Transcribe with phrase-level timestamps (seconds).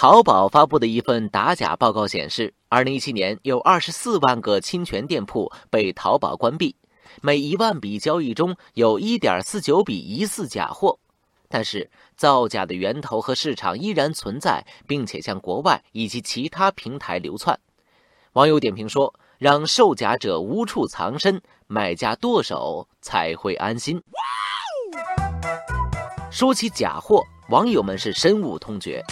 [0.00, 6.74] 淘宝发布的一份打假报告显示，二零一七年有二十四万个侵权店铺被淘宝关闭，
[7.20, 10.98] 每一万笔交易中有一点四九笔疑似假货。
[11.50, 17.60] 但是，造假的源头和市场依然存在，并且向国外以及其他平台流窜。
[18.32, 24.02] 网友点评说：“让售假者无处藏身，买家剁手才会安心。”
[26.32, 29.04] 说起假货，网友们是深恶痛绝。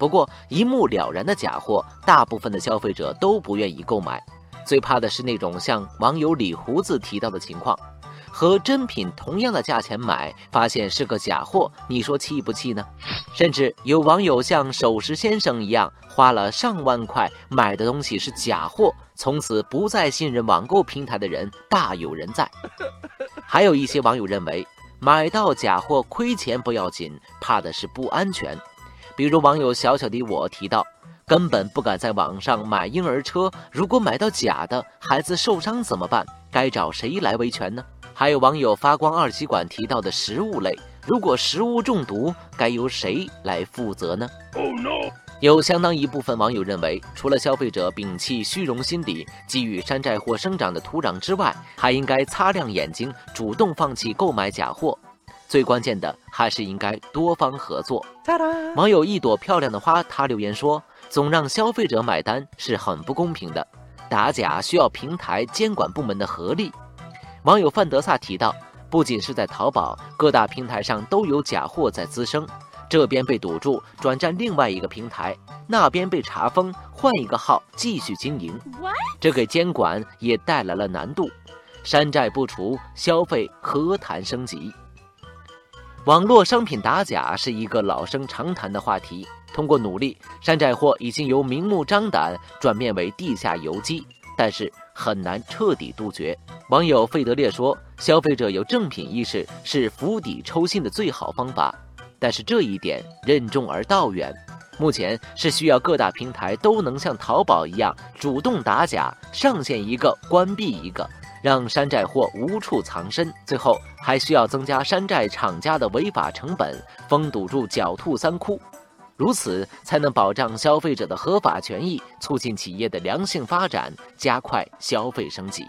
[0.00, 4.24] 不过，一目了然的假货，大部分的消费者都不愿意购买。
[4.66, 7.78] 最怕的是那种像网友李胡子提到的情况。
[8.32, 12.82] 和真品同样的价钱买，发现是个假货，你说气不气呢？
[13.34, 22.50] 甚至有网友像守时先生一样，花了上万块买的东西是假货，从此不再信任网购平台的人大有人在。
[23.44, 24.66] 还有一些网友认为，
[25.00, 28.56] 买到假货亏钱不要紧，怕的是不安全。
[29.20, 30.82] 比如网友小小的我提到，
[31.26, 36.24] 根本不敢在网上买婴儿车，如果买到假的，孩子受伤怎么办？
[36.50, 37.84] 该找谁来维权呢？
[38.14, 40.74] 还有网友发光二极管提到的食物类，
[41.06, 44.26] 如果食物中毒，该由谁来负责呢？
[45.40, 54.98] 有相当一部分网友认为，除了消费者摒弃虚荣心理，给予山寨货生长的土壤之外，还应该擦亮眼睛，主动放弃购买假货。
[55.50, 58.06] 最关键的还是应该多方合作。
[58.76, 63.66] 网友一朵漂亮的花，他留言说：“总让消费者买单是很不公平的，
[64.08, 66.70] 打假需要平台监管部门的合力。”
[67.42, 68.54] 网友范德萨提到，
[68.88, 72.46] 不仅是在淘宝，各大平台上都有假货在滋生。
[72.88, 75.34] 这边被堵住，转战另外一个平台；
[75.66, 78.56] 那边被查封，换一个号继续经营。
[79.18, 81.28] 这给监管也带来了难度。
[81.82, 84.72] 山寨不除，消费何谈升级？
[86.06, 89.26] 网络商品打假是一个老生常谈的话题。
[89.52, 94.06] 通过努力，山寨货已经由明目张胆转变为地下游击。
[94.36, 96.34] 但是很难彻底杜绝。
[96.70, 101.74] 网友费德烈说：“消费者有正品意识是釜底抽薪的最好方法，
[102.18, 104.34] 但是这一点任重而道远。
[104.78, 111.06] 目前是需要各大平台都能像淘宝一样主动打假，上线一个关闭一个，
[111.42, 113.32] 让山寨货无处藏身。
[113.46, 118.60] 最后还需要增加山寨厂家的违法成本，封堵住狡兔三窟。”
[119.16, 125.66] 如此才能保障消费者的合法权益，促进企业的良性发展，加快消费升级。